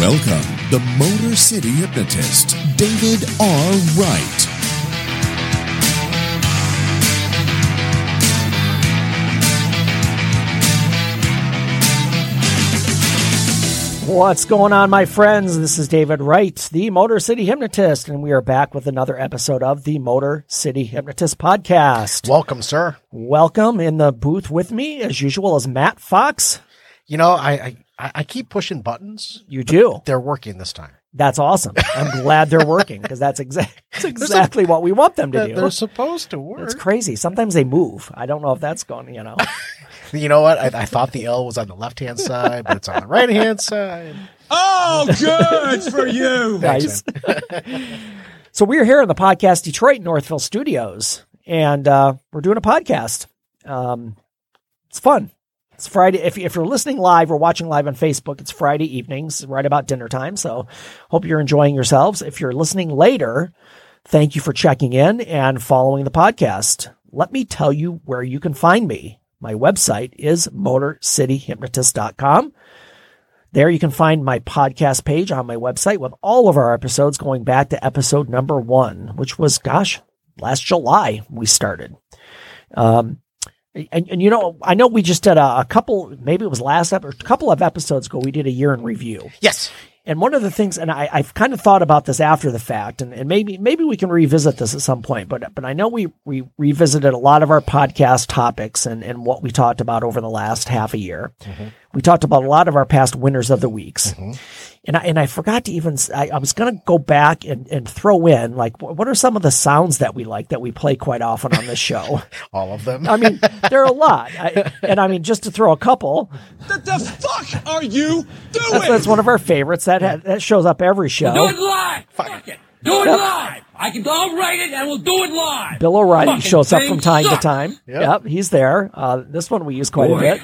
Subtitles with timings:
[0.00, 3.72] Welcome, the Motor City hypnotist, David R.
[3.98, 4.46] Wright.
[14.08, 15.58] What's going on, my friends?
[15.58, 19.62] This is David Wright, the Motor City Hypnotist, and we are back with another episode
[19.62, 22.26] of the Motor City Hypnotist podcast.
[22.26, 22.96] Welcome, sir.
[23.10, 26.60] Welcome in the booth with me, as usual, is Matt Fox.
[27.06, 27.76] You know, I, I,
[28.14, 29.44] I keep pushing buttons.
[29.48, 30.00] You do.
[30.04, 30.92] They're working this time.
[31.12, 31.74] That's awesome.
[31.96, 35.54] I'm glad they're working because that's, exa- that's exactly what we want them to do.
[35.54, 36.60] They're supposed to work.
[36.60, 37.16] It's crazy.
[37.16, 38.10] Sometimes they move.
[38.14, 39.36] I don't know if that's going, you know.
[40.12, 40.58] You know what?
[40.58, 43.06] I, I thought the L was on the left hand side, but it's on the
[43.06, 44.16] right hand side.
[44.50, 46.58] Oh, good for you.
[46.58, 47.04] nice.
[48.50, 53.26] so we're here in the podcast Detroit Northville studios, and uh, we're doing a podcast.
[53.64, 54.16] Um,
[54.88, 55.30] it's fun.
[55.80, 56.18] It's Friday.
[56.18, 59.86] If, if you're listening live or watching live on Facebook, it's Friday evenings, right about
[59.86, 60.36] dinner time.
[60.36, 60.66] So
[61.08, 62.20] hope you're enjoying yourselves.
[62.20, 63.54] If you're listening later,
[64.04, 66.94] thank you for checking in and following the podcast.
[67.10, 69.22] Let me tell you where you can find me.
[69.40, 72.52] My website is motorcityhypnotist.com.
[73.52, 77.16] There you can find my podcast page on my website with all of our episodes
[77.16, 79.98] going back to episode number one, which was, gosh,
[80.38, 81.96] last July we started.
[82.76, 83.22] Um,
[83.74, 86.60] and, and you know, I know we just did a, a couple, maybe it was
[86.60, 89.30] last ep- a couple of episodes ago, we did a year in review.
[89.40, 89.70] Yes.
[90.06, 92.58] And one of the things, and I, I've kind of thought about this after the
[92.58, 95.28] fact, and, and maybe maybe we can revisit this at some point.
[95.28, 99.26] But but I know we we revisited a lot of our podcast topics and and
[99.26, 101.32] what we talked about over the last half a year.
[101.42, 101.68] Mm-hmm.
[101.92, 104.14] We talked about a lot of our past winners of the weeks,
[104.84, 107.88] and I and I forgot to even I was going to go back and and
[107.88, 110.94] throw in like what are some of the sounds that we like that we play
[110.94, 112.22] quite often on this show.
[112.52, 113.08] All of them.
[113.08, 113.40] I mean,
[113.70, 116.30] there are a lot, I, and I mean just to throw a couple.
[116.66, 118.70] What the fuck are you doing?
[118.70, 121.34] That's, that's one of our favorites that ha- that shows up every show.
[121.34, 122.04] Do it live.
[122.10, 122.58] Fuck it.
[122.84, 123.62] Do it live.
[123.74, 124.06] I can.
[124.06, 125.80] I'll write it and we'll do it live.
[125.80, 127.78] Bill O'Reilly Fucking shows up from time to time.
[127.88, 128.26] Yep.
[128.26, 128.90] he's there.
[128.94, 130.40] Uh, this one we use quite a bit.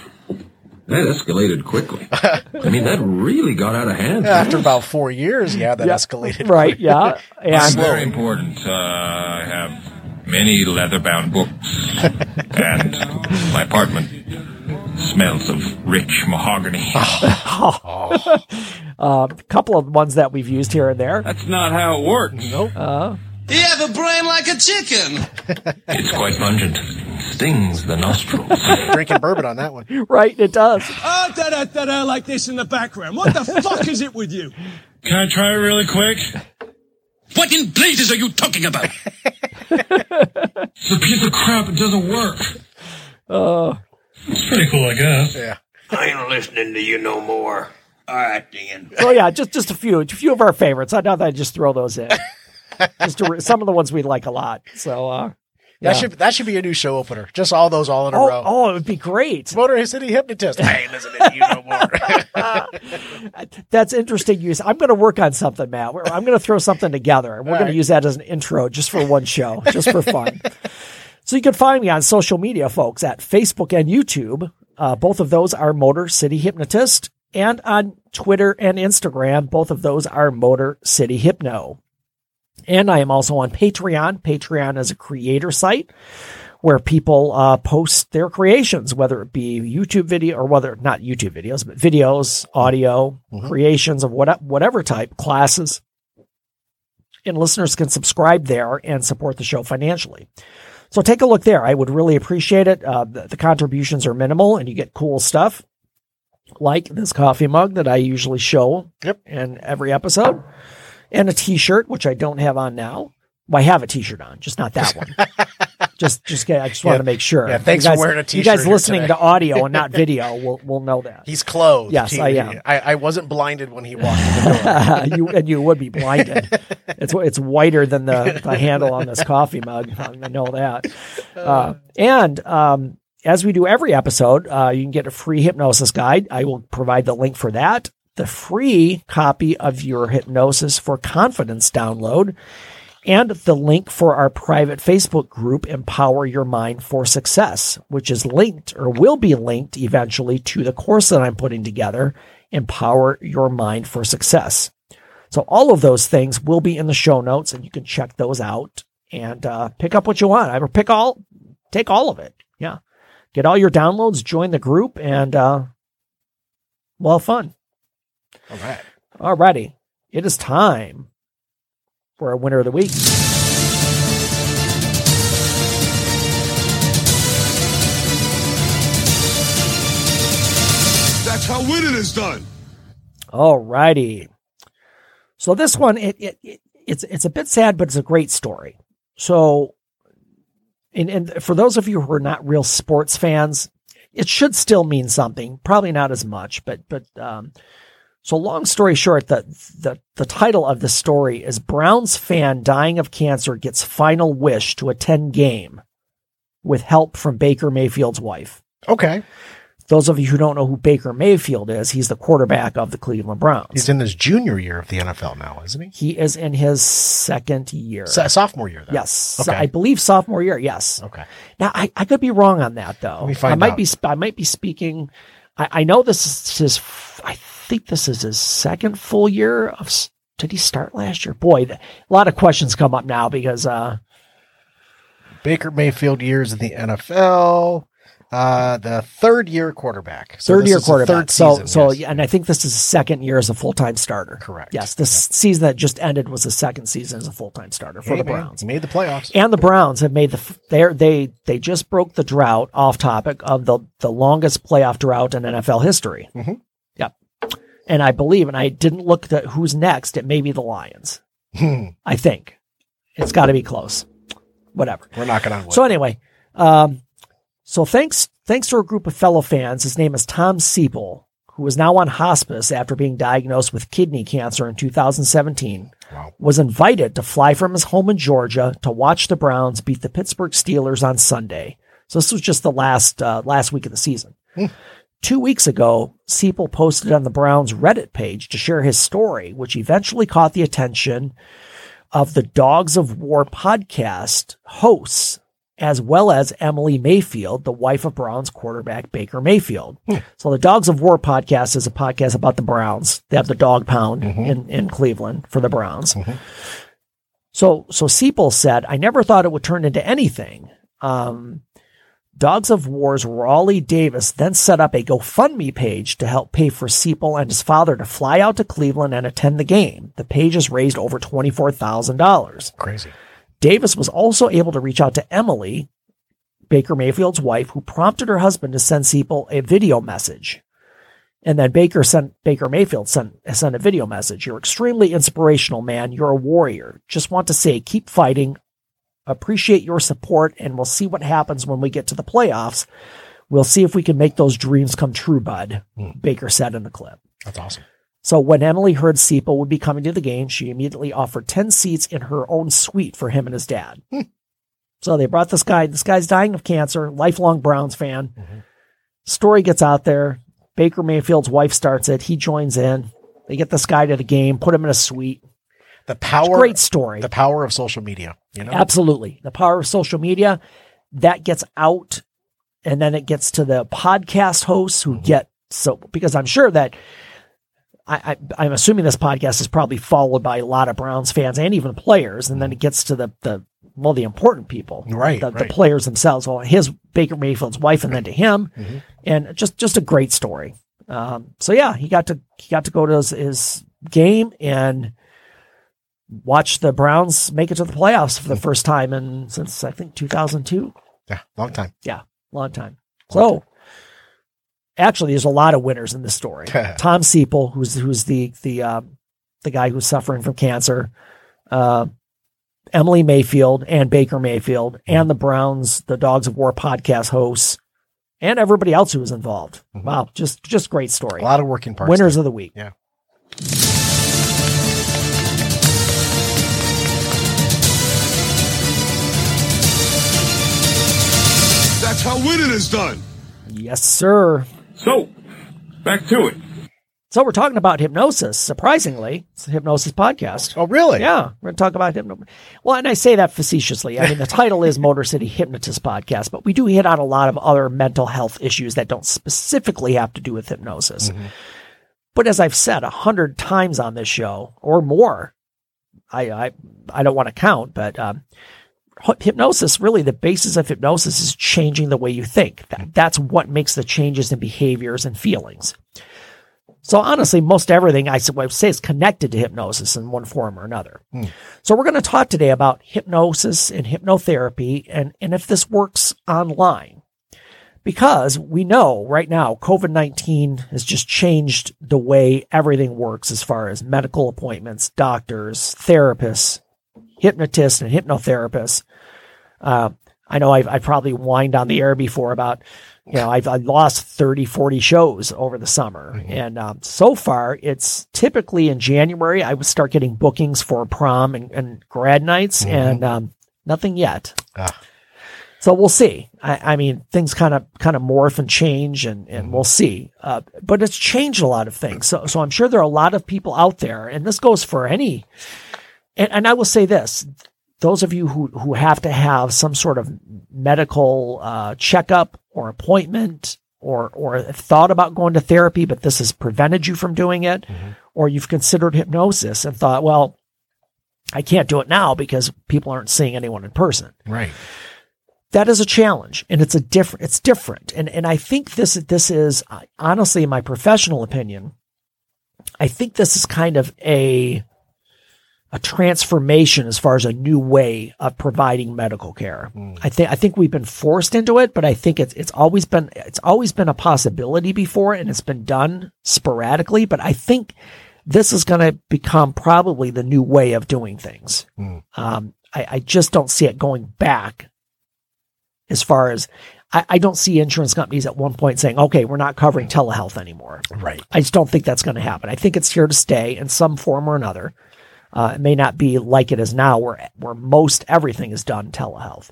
[0.89, 2.07] That escalated quickly.
[2.13, 4.25] I mean, that really got out of hand.
[4.27, 6.49] After about four years, yeah, that escalated.
[6.49, 7.21] Right, yeah.
[7.43, 8.65] It's And very important.
[8.67, 11.89] Uh, I have many leather-bound books,
[12.53, 12.93] and
[13.53, 14.09] my apartment
[14.99, 16.93] smells of rich mahogany.
[18.99, 21.23] a couple of ones that we've used here and there.
[21.23, 22.45] That's not how it works.
[22.51, 22.73] Nope.
[23.49, 25.25] You have a brain like a chicken.
[25.89, 26.77] It's quite pungent.
[27.23, 28.61] Stings the nostrils.
[28.93, 29.87] Drinking bourbon on that one.
[30.09, 30.83] Right, it does.
[30.89, 33.17] Ah, da da da da, like this in the background.
[33.17, 34.51] What the fuck is it with you?
[35.03, 36.19] Can I try it really quick?
[37.35, 38.89] What in blazes are you talking about?
[39.71, 41.69] It's a piece of crap.
[41.69, 42.39] It doesn't work.
[43.29, 43.75] Uh,
[44.29, 45.35] it's pretty cool, I guess.
[45.35, 45.59] Yeah.
[45.91, 47.69] I ain't listening to you no more.
[48.09, 48.91] All right, Dan.
[48.99, 50.93] So yeah, just just a few, a few of our favorites.
[50.93, 52.09] I thought I'd just throw those in.
[53.01, 54.63] Just to, re- some of the ones we like a lot.
[54.75, 55.33] So uh,
[55.81, 57.29] That should that should be a new show opener.
[57.33, 58.43] Just all those all in a oh, row.
[58.45, 59.55] oh, it would be great.
[59.55, 60.61] Motor City Hypnotist.
[60.61, 63.47] I ain't listening to you no more.
[63.71, 64.61] That's interesting use.
[64.61, 65.95] I'm going to work on something, Matt.
[65.95, 68.23] We're- I'm going to throw something together, and we're going to use that as an
[68.23, 70.41] intro just for one show, just for fun.
[71.25, 74.51] so you can find me on social media, folks, at Facebook and YouTube.
[74.79, 79.83] Uh, both of those are Motor City Hypnotist, and on Twitter and Instagram, both of
[79.83, 81.83] those are Motor City Hypno.
[82.67, 84.23] And I am also on Patreon.
[84.23, 85.91] Patreon is a creator site
[86.63, 91.31] where people uh, post their creations, whether it be YouTube video or whether not YouTube
[91.41, 95.81] videos, but videos, audio, creations of what, whatever type, classes.
[97.25, 100.29] And listeners can subscribe there and support the show financially.
[100.91, 101.65] So take a look there.
[101.65, 102.83] I would really appreciate it.
[102.85, 105.63] Uh, the, the contributions are minimal and you get cool stuff
[106.61, 109.21] like this coffee mug that I usually show Yep.
[109.27, 110.43] in every episode
[111.13, 113.13] and a t-shirt, which I don't have on now.
[113.49, 115.15] Well, I have a t-shirt on, just not that one.
[115.99, 116.99] just, just, I just wanted Yeah.
[116.99, 117.49] to make sure.
[117.49, 119.15] Yeah, thanks you for guys, wearing a You guys listening today.
[119.15, 121.23] to audio and not video will, will know that.
[121.27, 121.93] He's clothed.
[121.93, 122.61] Yes, He- I am.
[122.65, 125.17] I, I wasn't blinded when he walked in the door.
[125.17, 126.49] you and you would be blinded.
[126.89, 129.93] It's it's whiter than the, the handle on this coffee mug.
[129.97, 130.87] I know that.
[131.37, 135.93] Uh, and um, as we do every episode, uh, you can get a free hypnosis
[135.93, 136.27] guide.
[136.33, 137.91] I will provide the link for that.
[138.17, 142.35] The free copy of your hypnosis for confidence download.
[143.07, 148.27] And the link for our private Facebook group, Empower Your Mind for Success, which is
[148.27, 152.15] linked or will be linked eventually to the course that I'm putting together,
[152.51, 154.73] Empower Your Mind for Success.
[155.31, 158.17] So all of those things will be in the show notes and you can check
[158.17, 158.83] those out
[159.13, 160.51] and uh, pick up what you want.
[160.51, 161.23] I pick all,
[161.71, 162.35] take all of it.
[162.59, 162.79] Yeah.
[163.35, 165.65] Get all your downloads, join the group and, uh,
[166.99, 167.55] well, fun.
[168.51, 168.81] All right.
[169.19, 169.75] Alrighty.
[170.11, 171.09] It is time
[172.17, 172.91] for our winner of the week.
[181.27, 182.47] That's how winning is done.
[183.33, 184.29] Alrighty.
[185.39, 188.31] So this one, it, it, it it's it's a bit sad, but it's a great
[188.31, 188.79] story.
[189.17, 189.75] So,
[190.95, 193.71] and, and for those of you who are not real sports fans,
[194.13, 195.59] it should still mean something.
[195.65, 197.53] Probably not as much, but but um,
[198.27, 199.43] so long story short, the
[199.79, 204.75] the the title of the story is Browns fan dying of cancer gets final wish
[204.77, 205.81] to attend game
[206.65, 208.65] with help from Baker Mayfield's wife.
[208.89, 209.23] Okay.
[209.89, 212.99] Those of you who don't know who Baker Mayfield is, he's the quarterback of the
[212.99, 213.69] Cleveland Browns.
[213.73, 215.91] He's in his junior year of the NFL now, isn't he?
[215.91, 218.07] He is in his second year.
[218.09, 218.95] So, sophomore year, then.
[218.95, 219.13] yes.
[219.13, 219.61] So Okay.
[219.61, 220.59] I believe sophomore year.
[220.59, 221.01] Yes.
[221.05, 221.23] Okay.
[221.61, 223.29] Now I, I could be wrong on that though.
[223.29, 223.77] me find I might out.
[223.77, 225.09] be I might be speaking.
[225.57, 226.81] I, I know this is his.
[227.25, 229.91] I think this is his second full year of.
[230.39, 231.33] Did he start last year?
[231.33, 231.81] Boy, the, a
[232.11, 233.97] lot of questions come up now because uh,
[235.43, 237.87] Baker Mayfield years in the NFL.
[238.33, 240.37] Uh, the third year quarterback.
[240.41, 241.17] So third year quarterback.
[241.17, 242.01] Third so season, so yes.
[242.01, 244.39] yeah, and I think this is his second year as a full time starter.
[244.43, 244.75] Correct.
[244.75, 248.03] Yes, this season that just ended was the second season as a full time starter
[248.03, 248.65] for Hey, the man, Browns.
[248.65, 249.31] Made the playoffs.
[249.33, 253.41] And the Browns have made the they they they just broke the drought off topic
[253.45, 256.29] of the the longest playoff drought in NFL history.
[256.35, 256.61] Mhm.
[257.87, 260.17] And I believe, and I didn't look at who's next.
[260.17, 261.21] It may be the Lions.
[261.55, 261.89] Hmm.
[262.05, 262.59] I think
[263.15, 264.07] it's got to be close.
[264.73, 265.09] Whatever.
[265.17, 265.73] We're knocking on wood.
[265.73, 266.19] So anyway,
[266.55, 267.03] um,
[267.65, 269.83] so thanks thanks to a group of fellow fans.
[269.83, 274.25] His name is Tom Siepel, who is now on hospice after being diagnosed with kidney
[274.25, 275.91] cancer in 2017.
[276.13, 276.35] Wow.
[276.39, 280.09] Was invited to fly from his home in Georgia to watch the Browns beat the
[280.09, 281.79] Pittsburgh Steelers on Sunday.
[282.09, 284.35] So this was just the last uh, last week of the season.
[285.27, 289.75] Two weeks ago, Siepel posted on the Browns Reddit page to share his story, which
[289.75, 291.35] eventually caught the attention
[292.13, 295.41] of the Dogs of War podcast hosts,
[295.79, 299.99] as well as Emily Mayfield, the wife of Browns quarterback Baker Mayfield.
[300.09, 300.19] Hmm.
[300.37, 303.25] So the Dogs of War podcast is a podcast about the Browns.
[303.29, 304.45] They have the dog pound mm-hmm.
[304.45, 306.15] in, in Cleveland for the Browns.
[306.15, 306.35] Mm-hmm.
[307.53, 310.71] So, so Siepel said, I never thought it would turn into anything.
[311.01, 311.63] Um,
[312.39, 316.87] Dogs of War's Raleigh Davis then set up a GoFundMe page to help pay for
[316.87, 320.13] Siepel and his father to fly out to Cleveland and attend the game.
[320.17, 322.77] The page has raised over $24,000.
[322.77, 323.11] Crazy.
[323.61, 325.89] Davis was also able to reach out to Emily,
[326.69, 330.63] Baker Mayfield's wife, who prompted her husband to send Siepel a video message.
[331.43, 334.47] And then Baker sent Baker Mayfield sent sent a video message.
[334.47, 336.13] You're extremely inspirational, man.
[336.13, 337.01] You're a warrior.
[337.09, 338.57] Just want to say, keep fighting.
[339.27, 342.87] Appreciate your support, and we'll see what happens when we get to the playoffs.
[343.49, 345.83] We'll see if we can make those dreams come true, bud.
[345.97, 346.11] Hmm.
[346.21, 347.19] Baker said in the clip.
[347.45, 347.85] That's awesome.
[348.23, 351.71] So when Emily heard Siepel would be coming to the game, she immediately offered 10
[351.71, 354.03] seats in her own suite for him and his dad.
[354.11, 354.23] Hmm.
[355.03, 355.87] So they brought this guy.
[355.87, 358.33] This guy's dying of cancer, lifelong Browns fan.
[358.37, 358.59] Mm-hmm.
[359.25, 360.41] Story gets out there.
[360.75, 362.23] Baker Mayfield's wife starts it.
[362.23, 363.11] He joins in.
[363.49, 365.45] They get this guy to the game, put him in a suite.
[366.07, 366.57] The power.
[366.59, 367.21] Great story.
[367.21, 368.37] The power of social media.
[368.55, 368.73] You know.
[368.73, 369.41] Absolutely.
[369.43, 370.61] The power of social media
[371.13, 372.23] that gets out
[372.85, 376.95] and then it gets to the podcast hosts who get so because I'm sure that
[378.07, 381.59] I, I I'm assuming this podcast is probably followed by a lot of Browns fans
[381.59, 383.65] and even players, and then it gets to the the
[383.97, 386.47] well, the important people, Right, The, the players themselves.
[386.47, 388.99] Well, his Baker Mayfield's wife, and then to him, Mm-hmm.
[389.25, 390.75] and just just a great story.
[391.09, 395.13] Um, so yeah, he got to he got to go to his, his game and
[396.29, 399.91] watch the Browns make it to the playoffs for the first time in since I
[399.91, 400.93] think 2002.
[401.29, 401.93] Yeah, long time.
[402.03, 402.99] Yeah, long time.
[403.31, 403.65] So
[404.97, 406.67] actually, there's a lot of winners in this story.
[406.99, 409.19] Tom Siepel, who's who's the the um,
[409.63, 411.11] the guy who's suffering from cancer,
[411.71, 412.07] uh,
[412.93, 417.79] Emily Mayfield and Baker Mayfield, and the Browns, the Dogs of War podcast hosts,
[418.41, 419.83] and everybody else who was involved.
[419.95, 421.41] Wow, just just great story.
[421.41, 422.11] A lot of working parts.
[422.11, 422.73] Winners of the week.
[422.75, 422.91] Yeah.
[432.17, 433.23] That's how winning is done.
[433.69, 434.65] Yes, sir.
[434.95, 435.29] So,
[436.03, 436.57] back to it.
[437.31, 438.59] So we're talking about hypnosis.
[438.59, 440.79] Surprisingly, it's a hypnosis podcast.
[440.79, 441.21] Oh, really?
[441.21, 442.39] Yeah, we're going to talk about hypno.
[442.83, 444.19] Well, and I say that facetiously.
[444.19, 447.23] I mean, the title is Motor City Hypnotist Podcast, but we do hit on a
[447.25, 451.31] lot of other mental health issues that don't specifically have to do with hypnosis.
[452.35, 455.55] But as I've said a hundred times on this show or more,
[456.33, 456.71] I I,
[457.13, 458.63] I don't want to count, but um, hy-
[459.41, 462.87] hypnosis really the basis of hypnosis is changing the way you think.
[462.89, 463.11] That, mm-hmm.
[463.13, 465.95] that's what makes the changes in behaviors and feelings.
[467.03, 470.85] So honestly, most everything i would say is connected to hypnosis in one form or
[470.85, 471.23] another.
[471.33, 471.51] Mm.
[471.83, 476.35] So we're going to talk today about hypnosis and hypnotherapy and, and if this works
[476.49, 477.23] online.
[478.03, 483.89] Because we know right now COVID-19 has just changed the way everything works as far
[483.89, 486.81] as medical appointments, doctors, therapists,
[487.39, 489.03] hypnotists and hypnotherapists.
[489.81, 490.11] Uh,
[490.49, 492.83] I know I've, I probably whined on the air before about,
[493.27, 496.41] you know, I've, I've lost 30, 40 shows over the summer.
[496.47, 501.57] And um, so far, it's typically in January, I would start getting bookings for prom
[501.57, 503.53] and, and grad nights, and um,
[503.85, 504.55] nothing yet.
[504.77, 504.97] Ah.
[505.81, 506.49] So we'll see.
[506.63, 510.33] I, I mean, things kind of kind of morph and change, and, and we'll see.
[510.43, 512.27] Uh, but it's changed a lot of things.
[512.27, 514.83] So so I'm sure there are a lot of people out there, and this goes
[514.83, 515.45] for any.
[516.37, 517.47] And, and I will say this:
[518.01, 520.31] those of you who who have to have some sort of
[520.71, 526.53] medical uh, checkup or appointment, or or thought about going to therapy, but this has
[526.53, 527.87] prevented you from doing it,
[528.35, 530.59] or you've considered hypnosis and thought, well,
[531.53, 534.33] I can't do it now because people aren't seeing anyone in person.
[534.47, 534.71] Right.
[535.73, 538.13] that is a challenge and it's a different it's different.
[538.15, 539.83] And and I think this this is
[540.19, 541.93] honestly in my professional opinion
[543.01, 544.85] I think this is kind of a
[545.97, 549.91] a transformation as far as a new way of providing medical care.
[550.21, 553.07] I think I think we've been forced into it, but I think it's it's always
[553.07, 557.95] been it's always been a possibility before and it's been done sporadically, but I think
[558.45, 561.87] this is going to become probably the new way of doing things.
[562.37, 564.91] Um, I, I just don't see it going back
[566.11, 566.69] as far as
[567.11, 570.59] I, I don't see insurance companies at one point saying, okay, we're not covering telehealth
[570.59, 571.01] anymore.
[571.11, 571.43] Right.
[571.51, 572.69] I just don't think that's going to happen.
[572.69, 574.95] I think it's here to stay in some form or another.
[575.57, 579.11] Uh, it may not be like it is now, where where most everything is done
[579.11, 579.71] telehealth.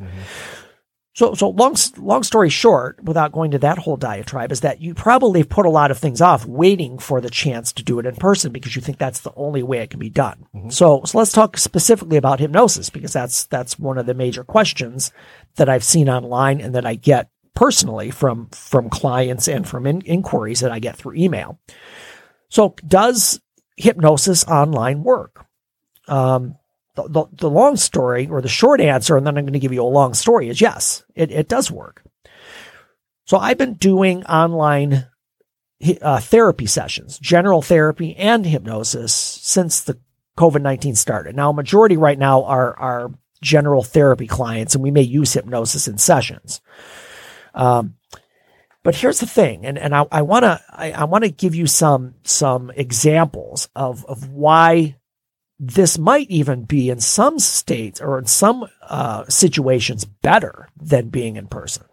[1.16, 4.94] So, so long long story short, without going to that whole diatribe, is that you
[4.94, 8.06] probably have put a lot of things off, waiting for the chance to do it
[8.06, 10.46] in person because you think that's the only way it can be done.
[10.70, 15.12] So, so let's talk specifically about hypnosis because that's that's one of the major questions
[15.54, 20.00] that I've seen online and that I get personally from from clients and from in,
[20.00, 21.60] inquiries that I get through email.
[22.48, 23.40] So, does
[23.76, 25.46] hypnosis online work?
[26.08, 26.56] Um,
[26.94, 29.72] the, the, the long story or the short answer, and then I'm going to give
[29.72, 32.02] you a long story is yes, it, it does work.
[33.26, 35.06] So I've been doing online
[36.02, 39.98] uh, therapy sessions, general therapy and hypnosis since the
[40.38, 41.34] COVID-19 started.
[41.34, 43.10] Now, majority right now are, are
[43.42, 46.60] general therapy clients and we may use hypnosis in sessions.
[47.54, 47.96] Um,
[48.82, 52.16] but here's the thing, and, and I, I wanna I, I wanna give you some
[52.22, 54.96] some examples of, of why
[55.58, 61.36] this might even be in some states or in some uh, situations better than being
[61.36, 61.84] in person.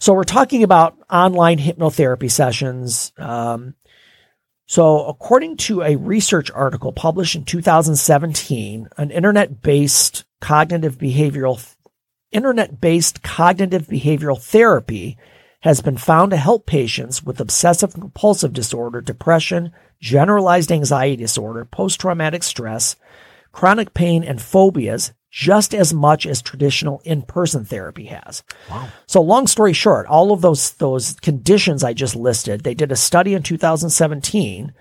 [0.00, 3.12] So we're talking about online hypnotherapy sessions.
[3.18, 3.74] Um,
[4.66, 11.74] so according to a research article published in 2017, an internet-based cognitive behavioral
[12.30, 15.16] internet-based cognitive behavioral therapy
[15.60, 22.42] has been found to help patients with obsessive compulsive disorder, depression, generalized anxiety disorder, post-traumatic
[22.42, 22.96] stress,
[23.52, 28.42] chronic pain, and phobias just as much as traditional in-person therapy has.
[28.70, 28.88] Wow.
[29.06, 32.96] So long story short, all of those, those conditions I just listed, they did a
[32.96, 34.72] study in 2017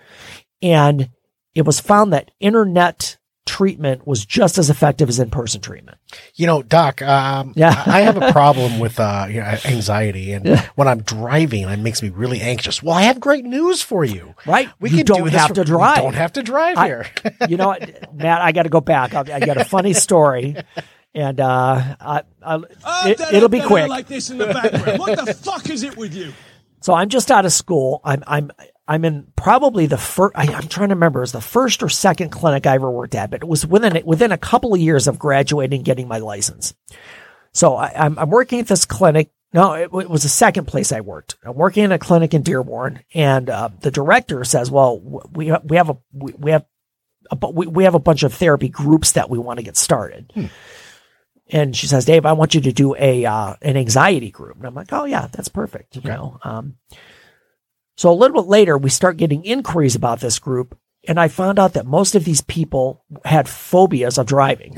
[0.61, 1.09] and
[1.53, 3.16] it was found that internet
[3.47, 5.97] treatment was just as effective as in person treatment.
[6.35, 7.83] You know, Doc, um, Yeah.
[7.85, 10.33] I I have a problem with uh, you know, anxiety.
[10.33, 12.83] And when I'm driving, it makes me really anxious.
[12.83, 14.35] Well, I have great news for you.
[14.45, 14.69] Right.
[14.79, 15.97] We You can don't do have for- to we drive.
[15.97, 17.05] don't have to drive I- here.
[17.49, 19.13] you know, what, Matt, I got to go back.
[19.15, 20.55] I, I got a funny story,
[21.15, 23.87] and uh, I, I, Oh, it, da- it'll be da- da- quick.
[23.89, 24.99] like this in the background.
[24.99, 26.33] What the fuck is it with you?
[26.81, 28.01] So I'm just out of school.
[28.03, 28.51] I'm I'm
[28.87, 30.33] I'm in probably the first.
[30.35, 31.19] I'm trying to remember.
[31.19, 34.01] It was the first or second clinic I ever worked at, but it was within
[34.05, 36.73] within a couple of years of graduating, and getting my license.
[37.51, 39.31] So I, I'm I'm working at this clinic.
[39.53, 41.37] No, it, it was the second place I worked.
[41.43, 45.77] I'm working in a clinic in Dearborn, and uh, the director says, "Well, we we
[45.77, 46.65] have a we, we have
[47.31, 50.31] a, we, we have a bunch of therapy groups that we want to get started."
[51.49, 54.65] And she says, "Dave, I want you to do a uh, an anxiety group." And
[54.65, 56.39] I'm like, "Oh yeah, that's perfect." You know.
[56.43, 56.75] Um,
[57.97, 60.77] so a little bit later, we start getting inquiries about this group,
[61.07, 64.75] and I found out that most of these people had phobias of driving.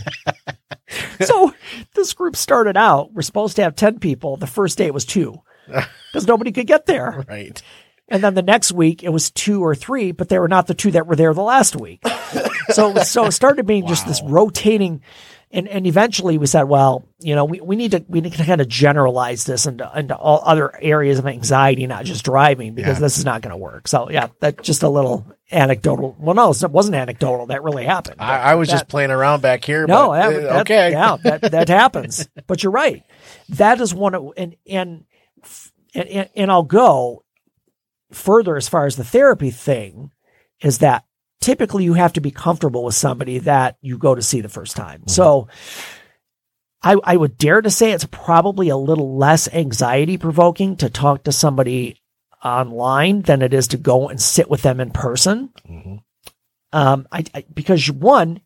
[1.20, 1.54] so
[1.94, 3.12] this group started out.
[3.12, 4.36] We're supposed to have ten people.
[4.36, 7.24] The first day it was two because nobody could get there.
[7.28, 7.60] right.
[8.08, 10.74] And then the next week it was two or three, but they were not the
[10.74, 12.06] two that were there the last week.
[12.68, 15.02] so so it started being just this rotating
[15.56, 18.44] and and eventually we said, well, you know, we, we need to we need to
[18.44, 22.96] kind of generalize this into into all other areas of anxiety, not just driving, because
[22.98, 23.00] Yeah.
[23.00, 23.88] this is not going to work.
[23.88, 26.14] So yeah, that's just a little anecdotal.
[26.18, 27.46] Well, no, it wasn't anecdotal.
[27.46, 28.16] That really happened.
[28.20, 29.86] I, I was That- just playing around back here.
[29.86, 30.90] no, but, that, uh, that- okay.
[30.92, 32.28] yeah, that that happens.
[32.46, 33.02] But you're right.
[33.48, 35.04] That is one of and and
[35.94, 37.24] and, and, and I'll go
[38.12, 40.10] further as far as the therapy thing
[40.60, 41.04] is that
[41.40, 44.76] typically you have to be comfortable with somebody that you go to see the first
[44.76, 45.06] time.
[45.06, 45.48] So
[46.82, 51.24] I, I would dare to say it's probably a little less anxiety provoking to talk
[51.24, 52.00] to somebody
[52.44, 55.50] online than it is to go and sit with them in person.
[55.68, 56.02] Mhm.
[56.72, 58.40] Um, I, I because one,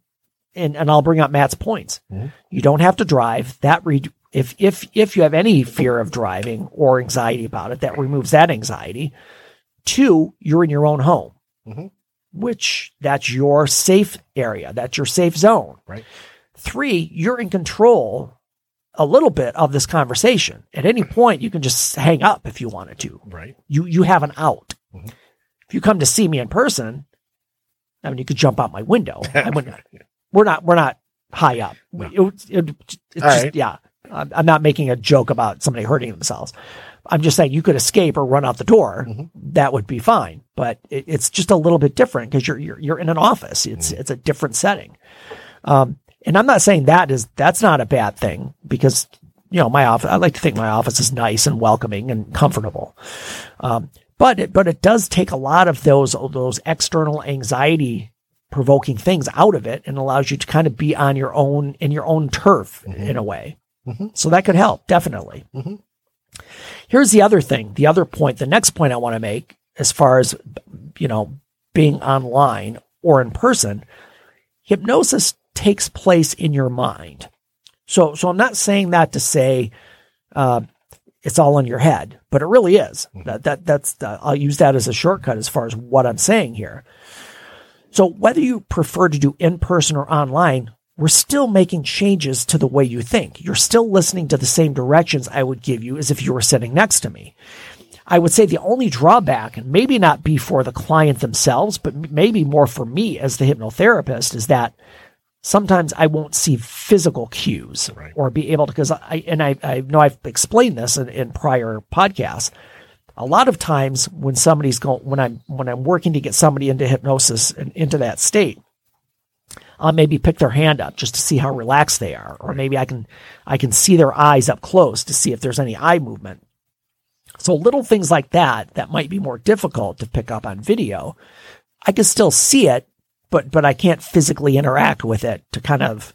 [0.54, 2.00] and and I'll bring up Matt's points.
[2.12, 2.32] Mhm.
[2.50, 3.58] You don't have to drive.
[3.60, 7.80] That re- if if if you have any fear of driving or anxiety about it,
[7.80, 9.12] that removes that anxiety.
[9.84, 11.32] Two, you're in your own home,
[11.66, 11.90] Mhm.
[12.32, 14.72] Which that's your safe area.
[14.72, 15.76] That's your safe zone.
[15.86, 16.04] Right.
[16.56, 18.38] Three, you're in control
[18.94, 20.64] a little bit of this conversation.
[20.74, 23.20] At any point, you can just hang up if you wanted to.
[23.24, 23.56] Right.
[23.68, 24.74] You you have an out.
[24.94, 25.08] Mhm.
[25.68, 27.04] If you come to see me in person,
[28.02, 29.22] I mean, you could jump out my window.
[29.34, 29.76] I wouldn't.
[30.32, 30.64] We're not.
[30.64, 30.98] We're not
[31.32, 31.76] high up.
[31.92, 32.28] No.
[32.28, 33.54] It- it- it's just, right.
[33.54, 33.76] yeah.
[34.10, 36.52] I'm, I'm not making a joke about somebody hurting themselves.
[37.10, 39.06] I'm just saying you could escape or run out the door.
[39.08, 39.30] Mhm.
[39.52, 40.42] That would be fine.
[40.56, 43.66] But it, it's just a little bit different because you're, you're you're in an office.
[43.66, 44.00] It's Mm-hmm.
[44.00, 44.96] it's a different setting.
[45.64, 49.08] Um, and I'm not saying that is that's not a bad thing because
[49.50, 50.10] you know my office.
[50.10, 52.96] I like to think my office is nice and welcoming and comfortable.
[53.58, 58.12] Um, but it but it does take a lot of those those external anxiety
[58.50, 61.74] provoking things out of it and allows you to kind of be on your own
[61.80, 63.56] in your own turf in a way.
[63.86, 64.16] Mhm.
[64.16, 65.44] So that could help definitely.
[66.90, 67.74] Here's the other thing.
[67.74, 68.38] The other point.
[68.38, 70.34] The next point I want to make, as far as
[70.98, 71.38] you know,
[71.72, 73.84] being online or in person,
[74.62, 77.28] hypnosis takes place in your mind.
[77.86, 79.70] So, so I'm not saying that to say
[80.34, 80.62] uh,
[81.22, 83.06] it's all in your head, but it really is.
[83.24, 86.18] That that that's the, I'll use that as a shortcut as far as what I'm
[86.18, 86.82] saying here.
[87.92, 92.58] So whether you prefer to do in person or online, we're still making changes to
[92.58, 93.42] the way you think.
[93.42, 96.42] You're still listening to the same directions I would give you as if you were
[96.42, 97.34] sitting next to me.
[98.06, 102.12] I would say the only drawback, and maybe not be for the client themselves, but
[102.12, 104.74] maybe more for me as the hypnotherapist, is that
[105.42, 108.12] sometimes I won't see physical cues Right.
[108.14, 111.32] or be able to, because I, and I, I know I've explained this in, in
[111.32, 112.50] prior podcasts.
[113.16, 116.68] A lot of times when somebody's going, when I'm, when I'm working to get somebody
[116.68, 118.58] into hypnosis and into that state,
[119.80, 122.76] I'll maybe pick their hand up just to see how relaxed they are, or maybe
[122.76, 123.06] I can,
[123.46, 126.46] I can see their eyes up close to see if there's any eye movement.
[127.38, 131.16] So little things like that that might be more difficult to pick up on video.
[131.86, 132.86] I can still see it,
[133.30, 136.12] but but I can't physically interact with it to kind of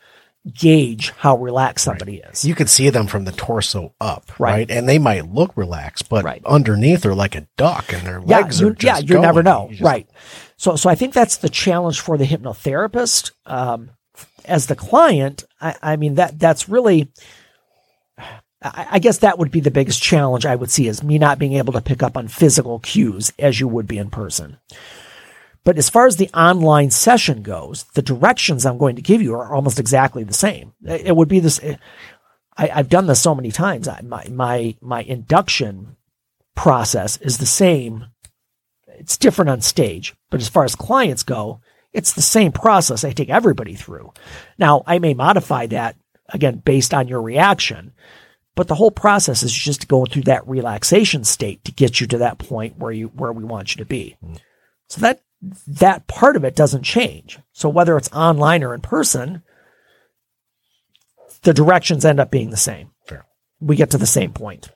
[0.54, 2.46] gauge how relaxed somebody is.
[2.46, 4.52] You can see them from the torso up, right?
[4.52, 4.72] Right.
[4.72, 6.42] And they might look relaxed, but Right.
[6.46, 9.64] underneath they're like a duck and their yeah, legs are just yeah, you never know,
[9.70, 10.08] You just- right?
[10.58, 13.32] So so I think that's the challenge for the hypnotherapist.
[13.46, 13.90] Um,
[14.46, 17.10] as the client, I, I mean that that's really.
[18.62, 21.40] I I guess that would be the biggest challenge I would see is me not
[21.40, 24.58] being able to pick up on physical cues as you would be in person.
[25.65, 29.34] But as far as the online session goes, the directions I'm going to give you
[29.34, 30.71] are almost exactly the same.
[30.86, 31.60] It would be this.
[31.62, 31.75] Eh,
[32.56, 33.88] I, I've done this so many times.
[33.89, 35.97] I, my my my induction
[36.56, 38.06] process is the same.
[38.97, 41.60] It's different on stage, but as far as clients go,
[41.95, 44.12] It's the same process I take everybody through.
[44.58, 45.95] Now, I may modify that
[46.28, 47.93] again based on your reaction,
[48.54, 52.17] but the whole process is just going through that relaxation state to get you to
[52.17, 54.17] that point where you where we want you to be.
[54.21, 54.36] Mm-hmm.
[54.89, 55.21] So that
[55.68, 57.40] that part of it doesn't change.
[57.54, 59.44] So whether it's online or in person,
[61.44, 62.92] the directions end up being the same.
[63.08, 63.26] Fair.
[63.60, 64.70] We get to the same point.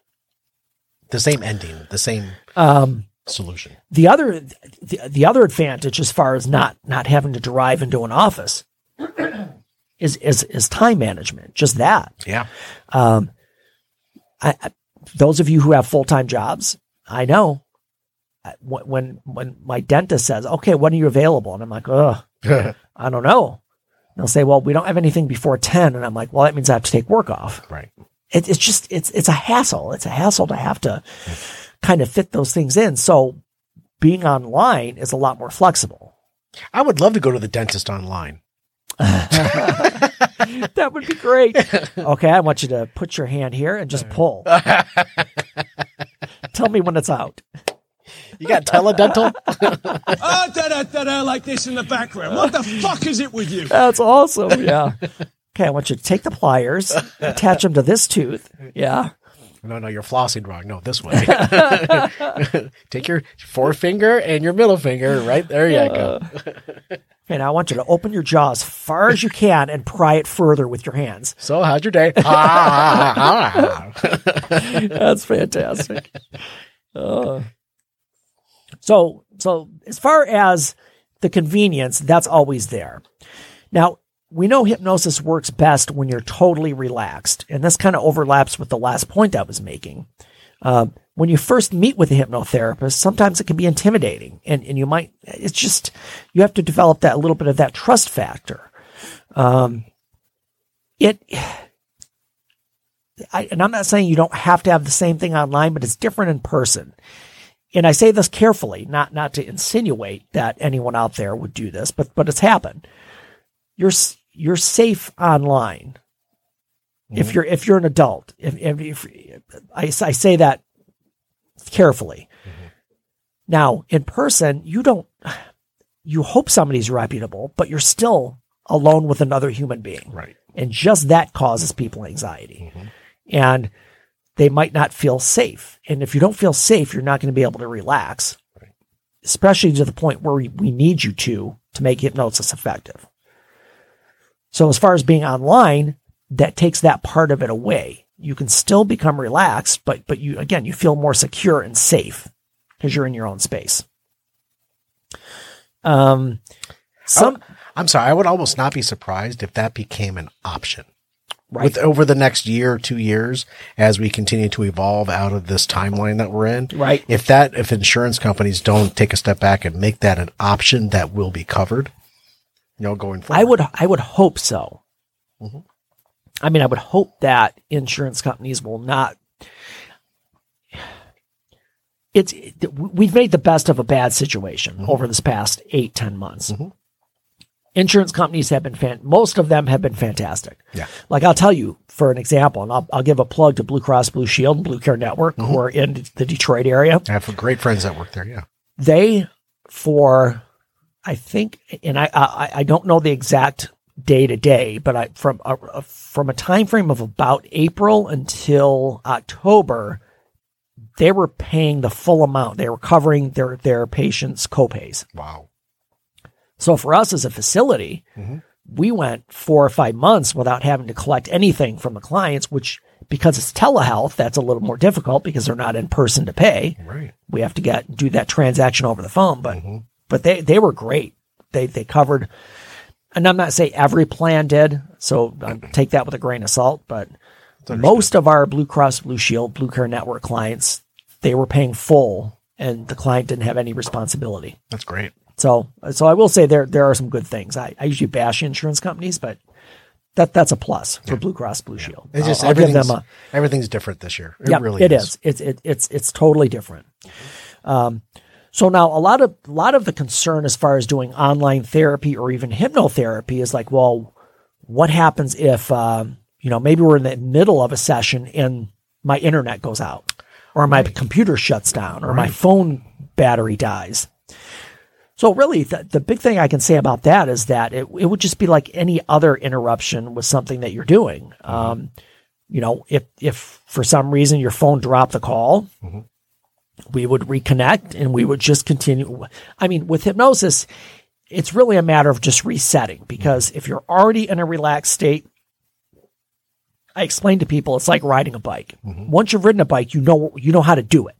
[1.12, 3.76] The same ending, the same Um, solution.
[3.90, 4.40] the other
[4.82, 8.64] the, the other advantage as far as not not having to drive into an office
[10.00, 11.56] is is is time management.
[11.56, 12.14] Just that.
[12.28, 12.46] Yeah.
[12.90, 13.32] Um,
[14.42, 14.72] I, I,
[15.16, 16.78] those of you who have full time jobs,
[17.08, 17.64] I know
[18.62, 22.24] when when when my dentist says, "Okay, when are you available?" and I'm like, "Ugh,
[22.96, 23.62] I don't know."
[24.16, 25.96] And they'll say, "Well, we don't have anything before 10.
[25.96, 27.90] and I'm like, "Well, that means I have to take work off." right.
[28.32, 29.92] It, it's just it's it's a hassle.
[29.94, 31.76] It's a hassle to have to mm-hmm.
[31.82, 32.96] kind of fit those things in.
[32.96, 33.42] So
[34.00, 36.16] being online is a lot more flexible.
[36.74, 38.42] I would love to go to the dentist online.
[40.76, 41.58] That would be great.
[41.98, 44.46] Okay, I want you to put your hand here and just pull.
[46.54, 47.42] Tell me when it's out.
[48.40, 49.32] You got teledental?
[50.22, 52.36] Ah, da da da like this in the background.
[52.36, 53.68] What the fuck is it with you?
[53.68, 54.64] That's awesome.
[54.64, 54.94] Yeah.
[55.56, 58.50] Okay, I want you to take the pliers, attach them to this tooth.
[58.76, 59.10] Yeah.
[59.64, 60.68] no, no, you're flossing wrong.
[60.68, 61.16] No, this way.
[62.90, 65.20] Take your forefinger and your middle finger.
[65.22, 66.20] Right there you go.
[67.30, 69.86] Okay, now I want you to open your jaw as far as you can and
[69.86, 71.36] pry it further with your hands.
[71.38, 72.12] So, how's your day?
[72.18, 74.80] Ah, ah, ah.
[74.88, 76.10] That's fantastic.
[76.96, 77.42] Uh,
[78.80, 80.76] so, so as far as
[81.22, 83.02] the convenience, that's always there.
[83.72, 84.00] Now,
[84.32, 88.70] we know hypnosis works best when you're totally relaxed, and this kind of overlaps with
[88.70, 90.08] the last point I was making.
[90.62, 94.78] Um, when you first meet with a hypnotherapist, sometimes it can be intimidating, and, and
[94.78, 95.92] you might, it's just,
[96.34, 98.72] you have to develop that little bit of that trust factor.
[99.36, 99.86] Um,
[101.00, 101.20] it,
[103.34, 105.84] I, and I'm not saying you don't have to have the same thing online, but
[105.84, 106.94] it's different in person.
[107.74, 111.70] And I say this carefully, not not to insinuate that anyone out there would do
[111.70, 112.88] this, but but it's happened.
[113.76, 113.92] You're
[114.32, 115.98] you're safe online
[117.12, 117.36] if mm-hmm.
[117.36, 118.34] you're if you're an adult.
[118.38, 119.08] If, if, if
[119.76, 120.64] I, I say that
[121.72, 122.28] carefully.
[122.44, 122.68] Mm-hmm.
[123.48, 125.08] Now, in person, you don't.
[126.04, 130.10] You hope somebody's reputable, but you're still alone with another human being.
[130.12, 130.36] Right.
[130.56, 132.72] And just that causes people anxiety.
[132.74, 132.88] Mm-hmm.
[133.32, 133.70] And
[134.40, 135.78] they might not feel safe.
[135.86, 138.38] And if you don't feel safe, you're not going to be able to relax,
[139.22, 143.06] especially to the point where we, we need you to to make hypnosis effective.
[144.52, 145.98] So, as far as being online,
[146.30, 148.06] that takes that part of it away.
[148.18, 152.30] You can still become relaxed, but but you again you feel more secure and safe
[152.78, 153.84] because you're in your own space.
[155.84, 156.40] Um,
[157.06, 157.44] some
[157.76, 158.10] I'm sorry.
[158.10, 160.86] I would almost not be surprised if that became an option.
[161.52, 161.64] Right.
[161.66, 163.46] With over the next year or two years,
[163.78, 167.04] as we continue to evolve out of this timeline that we're in, Right.
[167.08, 170.90] If that, if insurance companies don't take a step back and make that an option
[170.90, 171.92] that will be covered,
[172.78, 174.84] you know, going forward, I would I would hope so.
[175.42, 175.60] Mm-hmm.
[176.42, 179.18] I mean, I would hope that insurance companies will not.
[182.14, 182.34] It's
[182.72, 184.90] we've made the best of a bad situation mm-hmm.
[184.90, 186.52] over this past eight ten months.
[186.52, 186.70] Mm-hmm.
[187.76, 189.00] Insurance companies have been fan.
[189.04, 190.58] Most of them have been fantastic.
[190.74, 190.88] Yeah.
[191.10, 193.80] Like I'll tell you for an example, and I'll, I'll give a plug to Blue
[193.80, 195.52] Cross Blue Shield and Blue Care Network, mm-hmm.
[195.52, 198.26] who are in the Detroit area I have great friends that work there.
[198.26, 198.44] Yeah.
[198.78, 199.28] they
[199.70, 200.42] for
[201.06, 203.70] I think, and I I, I don't know the exact
[204.02, 208.08] day to day, but I from a, a- from a time frame of about April
[208.08, 210.02] until October,
[210.98, 212.58] they were paying the full amount.
[212.58, 215.06] They were covering their their patients' copays.
[215.14, 215.49] Wow.
[216.60, 218.38] So for us as a facility, mm-hmm.
[218.72, 222.80] we went four or five months without having to collect anything from the clients, which
[223.10, 226.78] because it's telehealth, that's a little more difficult because they're not in person to pay.
[226.86, 227.14] Right.
[227.30, 229.78] we have to get do that transaction over the phone but mm-hmm.
[230.08, 231.16] but they they were great.
[231.52, 232.30] They they covered
[233.16, 235.36] and i'm not saying every plan did so
[235.72, 237.10] take that with a grain of salt but
[237.70, 240.84] most of our blue cross blue shield blue care network clients
[241.22, 244.60] they were paying full and the client didn't have any responsibility.
[244.70, 245.14] That's great.
[245.40, 248.44] So so i will say there there are some good things i, I usually bash
[248.44, 249.38] insurance companies but
[250.16, 252.88] that that's a plus for blue cross blue shield It's just I'll, I'll give everything's,
[252.88, 254.36] them a everything's different this year.
[254.40, 255.04] It yeah, really it is.
[255.04, 255.20] is.
[255.22, 256.88] It's it, it's it's totally different.
[257.64, 258.02] Um,
[258.52, 261.64] so now a lot of a lot of the concern as far as doing online
[261.64, 264.14] therapy or even hypnotherapy is like, well,
[264.62, 268.70] what happens if um, you know maybe we're in the middle of a session and
[269.04, 270.22] my internet goes out,
[270.54, 272.84] or my computer shuts down, or my phone
[273.16, 274.08] battery dies.
[275.20, 278.06] So really, the, the big thing I can say about that is that it, it
[278.06, 281.34] would just be like any other interruption with something that you're doing.
[281.44, 281.52] Mm-hmm.
[281.52, 281.92] Um,
[282.48, 286.00] you know, if, if for some reason your phone dropped the call, mm-hmm.
[286.94, 289.26] we would reconnect and we would just continue.
[289.58, 290.68] I mean, with hypnosis,
[291.30, 293.58] it's really a matter of just resetting because mm-hmm.
[293.58, 295.28] if you're already in a relaxed state,
[296.96, 298.74] I explain to people it's like riding a bike.
[298.84, 301.18] Once you've ridden a bike, you know you know how to do it.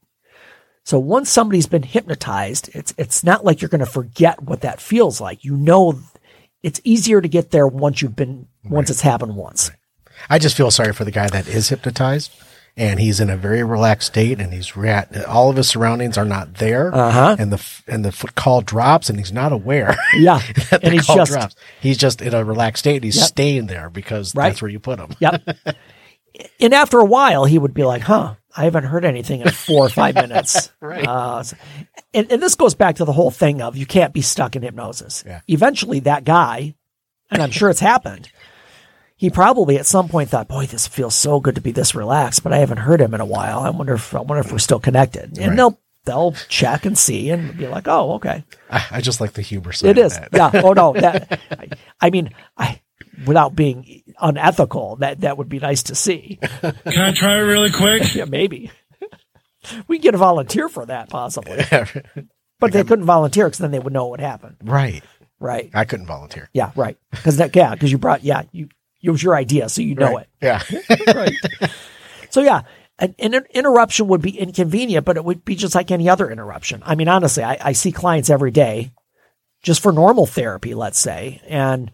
[0.86, 4.82] So once somebody's been hypnotized, it's it's not like you're going to forget what that
[4.82, 5.44] feels like.
[5.44, 6.00] You know,
[6.64, 9.72] it's easier to get there once you've been once it's happened once.
[10.30, 12.32] I just feel sorry for the guy that is hypnotized
[12.76, 16.26] and he's in a very relaxed state and he's re- all of his surroundings are
[16.26, 16.94] not there.
[16.94, 17.36] Uh-huh.
[17.40, 19.96] And the, and the f- call drops and he's not aware.
[20.16, 21.56] Yeah, and he's just drops.
[21.82, 23.28] He's just in a relaxed state and he's Yep.
[23.28, 24.50] staying there because Right.
[24.50, 25.16] that's where you put him.
[25.20, 25.58] Yep.
[26.60, 29.86] and after a while, he would be like, huh, I haven't heard anything in four
[29.86, 30.72] or five minutes.
[30.82, 31.06] Right.
[31.08, 31.44] Uh,
[32.14, 34.62] and, and this goes back to the whole thing of you can't be stuck in
[34.64, 35.24] hypnosis.
[35.26, 35.42] Yeah.
[35.48, 36.76] Eventually, that guy,
[37.30, 38.32] and I'm sure it's happened,
[39.16, 42.44] he probably at some point thought, boy, this feels so good to be this relaxed,
[42.44, 43.60] but I haven't heard him in a while.
[43.60, 45.38] I wonder if, I wonder if we're still connected.
[45.38, 45.56] And Right.
[45.58, 48.44] they'll, they'll check and see and be like, oh, okay.
[48.70, 49.98] I, I just like the humor side.
[49.98, 50.30] It that.
[50.34, 50.62] Yeah.
[50.64, 50.94] Oh no.
[51.00, 51.40] That.
[51.52, 51.68] I,
[52.02, 52.82] I mean, I
[53.26, 56.40] without being unethical, that that would be nice to see.
[56.62, 58.14] Can I try it really quick?
[58.16, 58.72] Yeah, maybe
[59.88, 61.60] we could get a volunteer for that possibly,
[62.60, 64.58] but they couldn't volunteer because then they would know what happened.
[64.64, 65.04] right.
[65.42, 65.70] Right.
[65.74, 66.50] I couldn't volunteer.
[66.52, 66.72] Yeah.
[66.76, 66.98] Right.
[67.12, 67.56] Because that.
[67.56, 67.74] Yeah.
[67.74, 68.26] Because you brought.
[68.26, 68.42] Yeah.
[68.52, 68.68] You.
[69.02, 70.28] It was your idea, so you know Right.
[70.42, 70.62] Yeah.
[71.16, 71.34] Right.
[72.30, 72.64] so yeah.
[73.00, 76.84] An, an interruption would be inconvenient, but it would be just like any other interruption.
[76.86, 78.92] I mean, honestly, I, I see clients every day
[79.64, 81.90] just for normal therapy, let's say, and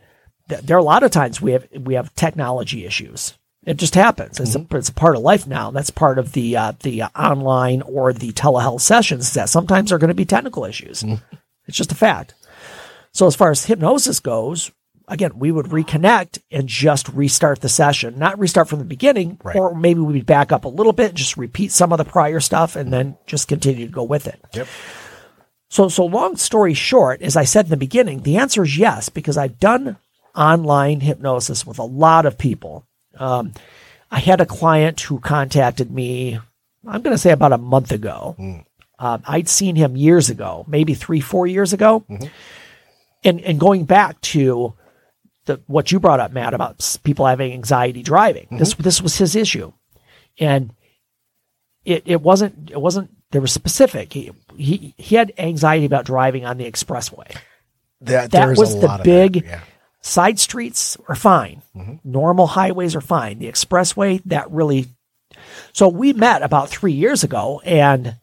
[0.50, 3.34] th- there are a lot of times we have we have technology issues.
[3.66, 4.40] It just happens.
[4.40, 5.72] It's, a, it's a part of life now.
[5.72, 9.34] That's part of the uh, the uh, online or the telehealth sessions.
[9.34, 11.04] That sometimes are going to be technical issues.
[11.68, 12.36] It's just a fact.
[13.12, 14.72] So as far as hypnosis goes,
[15.08, 19.56] again, we would reconnect and just restart the session, not restart from the beginning, Right.
[19.56, 22.76] or maybe we'd back up a little bit, just repeat some of the prior stuff,
[22.76, 24.40] and then just continue to go with it.
[24.54, 24.68] Yep.
[25.70, 29.10] So, so long story short, as I said in the beginning, the answer is yes,
[29.10, 29.98] because I've done
[30.36, 32.86] online hypnosis with a lot of people.
[33.18, 33.54] Um,
[34.12, 36.40] I had a client who contacted me,
[36.88, 38.36] I'm going to say about a month ago.
[39.00, 42.06] Um, I'd seen him years ago, maybe three, four years ago.
[43.24, 44.74] And, and going back to
[45.46, 49.36] the, what you brought up, Matt, about people having anxiety driving, this, this was his
[49.36, 49.74] issue.
[50.40, 50.74] And
[51.84, 54.14] it, it wasn't, it wasn't, there was specific.
[54.14, 57.36] He, he, he had anxiety about driving on the expressway.
[58.02, 59.44] That, That was a the lot of big-.
[59.44, 59.62] Yeah.
[60.06, 61.64] Side streets are fine.
[61.76, 61.96] Mm-hmm.
[62.04, 63.40] Normal highways are fine.
[63.40, 64.86] The expressway, that really.
[65.74, 68.16] So we met about three years ago and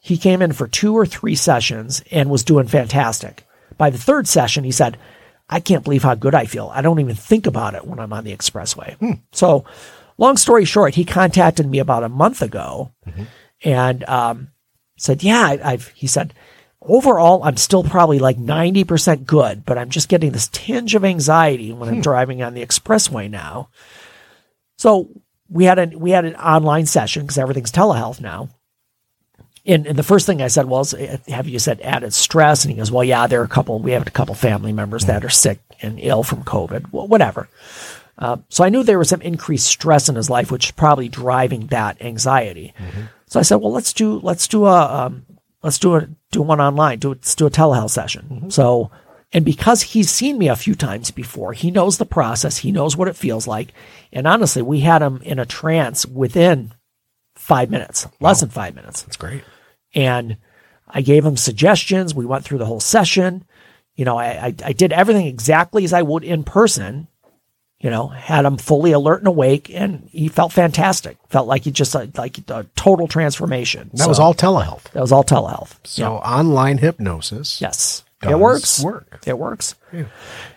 [0.00, 3.46] he came in for two or three sessions and was doing fantastic.
[3.78, 4.98] By the third session, he said,
[5.48, 6.72] I can't believe how good I feel.
[6.74, 8.96] I don't even think about it when I'm on the expressway.
[8.96, 9.20] Hmm.
[9.30, 9.64] So,
[10.18, 13.24] long story short, he contacted me about a month ago mm-hmm.
[13.62, 14.48] and um,
[14.98, 16.34] said, Yeah, I've, he said,
[16.86, 21.72] overall, I'm still probably like 90% good, but I'm just getting this tinge of anxiety
[21.72, 23.68] when I'm driving on the expressway now.
[24.76, 25.08] So
[25.48, 28.48] we had an, we had an online session because everything's telehealth now.
[29.64, 30.92] And, and the first thing I said was,
[31.28, 32.64] have you said added stress?
[32.64, 35.04] And he goes, well, yeah, there are a couple, we have a couple family members
[35.04, 37.48] that are sick and ill from COVID, well, whatever.
[38.18, 41.08] Uh, so I knew there was some increased stress in his life, which is probably
[41.08, 42.74] driving that anxiety.
[43.26, 45.26] So I said, well, let's do, let's do a, um,
[45.62, 48.26] let's do a, do one online, do, let's do a telehealth session.
[48.30, 48.48] Mm-hmm.
[48.50, 48.90] So,
[49.32, 52.58] and because he's seen me a few times before, he knows the process.
[52.58, 53.72] He knows what it feels like.
[54.12, 56.74] And honestly, we had him in a trance within
[57.34, 59.42] five minutes, less than five minutes That's great.
[59.94, 60.36] and
[60.86, 62.14] I gave him suggestions.
[62.14, 63.44] We went through the whole session.
[63.94, 67.08] You know, I, I, I did everything exactly as I would in person.
[67.82, 71.16] You know, had him fully alert and awake, and he felt fantastic.
[71.30, 73.90] Felt like he just uh, like a total transformation.
[73.94, 74.84] That was all telehealth.
[74.92, 75.74] That was all telehealth.
[75.82, 77.60] So online hypnosis.
[77.60, 78.84] Yes, it works.
[78.84, 79.24] work.
[79.26, 79.74] It works.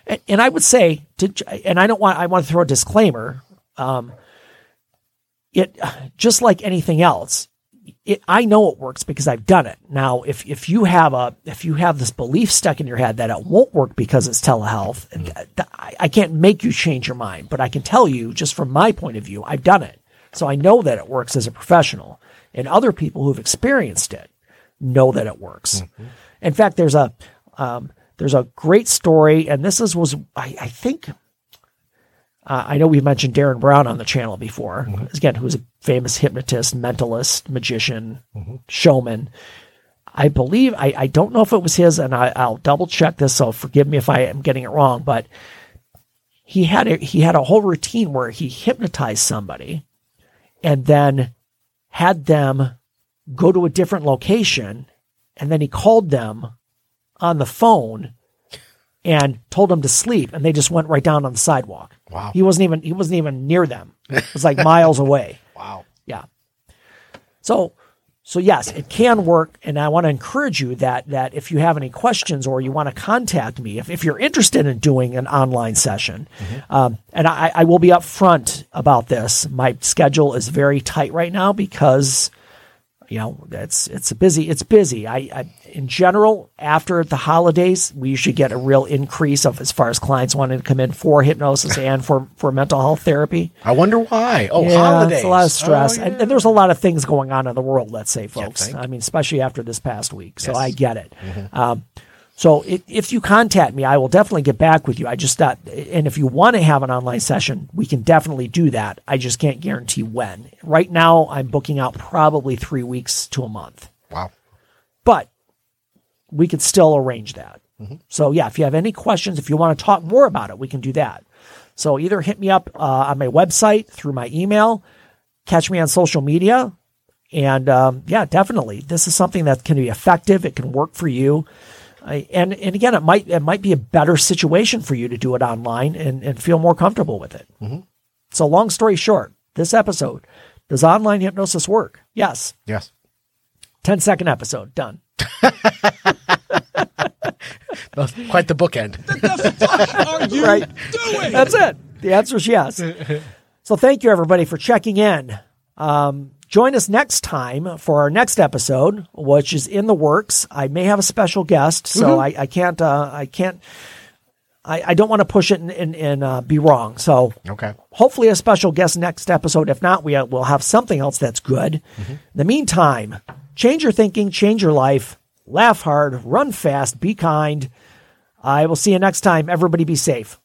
[0.05, 1.33] And, and I would say, to,
[1.65, 3.41] and I don't want, I want to throw a disclaimer.
[3.75, 4.13] Um,
[5.51, 5.79] it
[6.17, 7.47] just like anything else,
[8.05, 9.79] it, I know it works because I've done it.
[9.89, 13.17] Now, if if you have a if you have this belief stuck in your head
[13.17, 17.15] that it won't work because it's telehealth, th- I, I can't make you change your
[17.15, 19.99] mind, but I can tell you just from my point of view, I've done it,
[20.31, 22.21] so I know that it works as a professional,
[22.53, 24.29] and other people who've experienced it
[24.79, 25.81] know that it works.
[26.41, 27.11] In fact, there's a
[27.57, 31.09] um, there's a great story, and this is was I, I think
[32.45, 34.87] uh, I know we've mentioned Derren Brown on the channel before.
[35.13, 38.19] Again, who's a famous hypnotist, mentalist, magician,
[38.67, 39.29] showman.
[40.13, 43.17] I believe I, I don't know if it was his, and I, I'll double check
[43.17, 43.35] this.
[43.35, 45.25] So forgive me if I am getting it wrong, but
[46.43, 49.85] he had a, he had a whole routine where he hypnotized somebody,
[50.63, 51.33] and then
[51.89, 52.75] had them
[53.33, 54.85] go to a different location,
[55.35, 56.47] and then he called them
[57.19, 58.13] on the phone
[59.05, 61.95] and told them to sleep, and they just went right down on the sidewalk.
[62.09, 62.31] Wow.
[62.33, 63.93] He wasn't even he wasn't even near them.
[64.09, 65.39] It was like miles away.
[65.55, 65.85] Wow.
[66.05, 66.25] Yeah.
[67.39, 67.71] So
[68.23, 71.59] so yes, it can work, and I want to encourage you that that if you
[71.59, 75.15] have any questions or you want to contact me, if, if you're interested in doing
[75.15, 76.27] an online session,
[76.69, 79.47] um, and I, I will be upfront about this.
[79.47, 82.31] My schedule is very tight right now because
[83.09, 87.93] you know it's it's a busy it's busy I, I in general after the holidays
[87.95, 90.91] we usually get a real increase of as far as clients wanting to come in
[90.91, 94.49] for hypnosis and for for mental health therapy I wonder why.
[94.51, 95.17] Oh, yeah, holidays.
[95.19, 96.21] it's a lot of stress Oh, and, yeah.
[96.21, 98.87] and there's a lot of things going on in the world let's say folks i
[98.87, 100.57] mean especially after this past week so Yes.
[100.57, 100.65] Mm-hmm.
[100.65, 101.13] i get it
[101.53, 101.83] um,
[102.37, 105.37] so if, if you contact me i will definitely get back with you i just
[105.37, 108.99] thought, and if you want to have an online session we can definitely do that
[109.07, 113.49] i just can't guarantee when right now i'm booking out probably three weeks to a
[113.49, 114.29] month wow.
[115.03, 115.29] but
[116.31, 117.61] we could still arrange that.
[118.07, 120.59] So yeah, if you have any questions, if you want to talk more about it,
[120.59, 121.25] we can do that.
[121.75, 124.83] So either hit me up uh, on my website through my email,
[125.45, 126.71] catch me on social media,
[127.33, 130.45] and um, yeah, definitely, this is something that can be effective.
[130.45, 131.45] It can work for you.
[132.05, 135.17] I- and and again, it might it might be a better situation for you to
[135.17, 137.47] do it online and, and feel more comfortable with it.
[138.31, 140.25] So long story short, this episode
[140.69, 141.99] does online hypnosis work?
[142.13, 142.53] Yes.
[142.67, 142.91] Yes.
[143.83, 145.01] 10 second episode done.
[147.93, 148.97] That's quite the bookend.
[150.21, 150.67] Are you Right.
[150.91, 151.31] doing?
[151.31, 151.77] That's it.
[152.01, 152.81] The answer is yes.
[153.63, 155.39] So thank you everybody for checking in.
[155.75, 160.47] Um, join us next time for our next episode, which is in the works.
[160.49, 163.59] I may have a special guest, so I, I can't, uh, I can't,
[164.63, 166.95] I, I don't want to push it and, and, and uh, be wrong.
[166.97, 167.73] So Okay.
[167.91, 169.69] hopefully a special guest next episode.
[169.69, 171.81] If not, we uh, will have something else that's good.
[172.07, 173.17] In the meantime,
[173.55, 177.69] change your thinking, change your life, laugh hard, run fast, be kind.
[178.41, 179.49] I will see you next time.
[179.49, 180.39] Everybody be safe.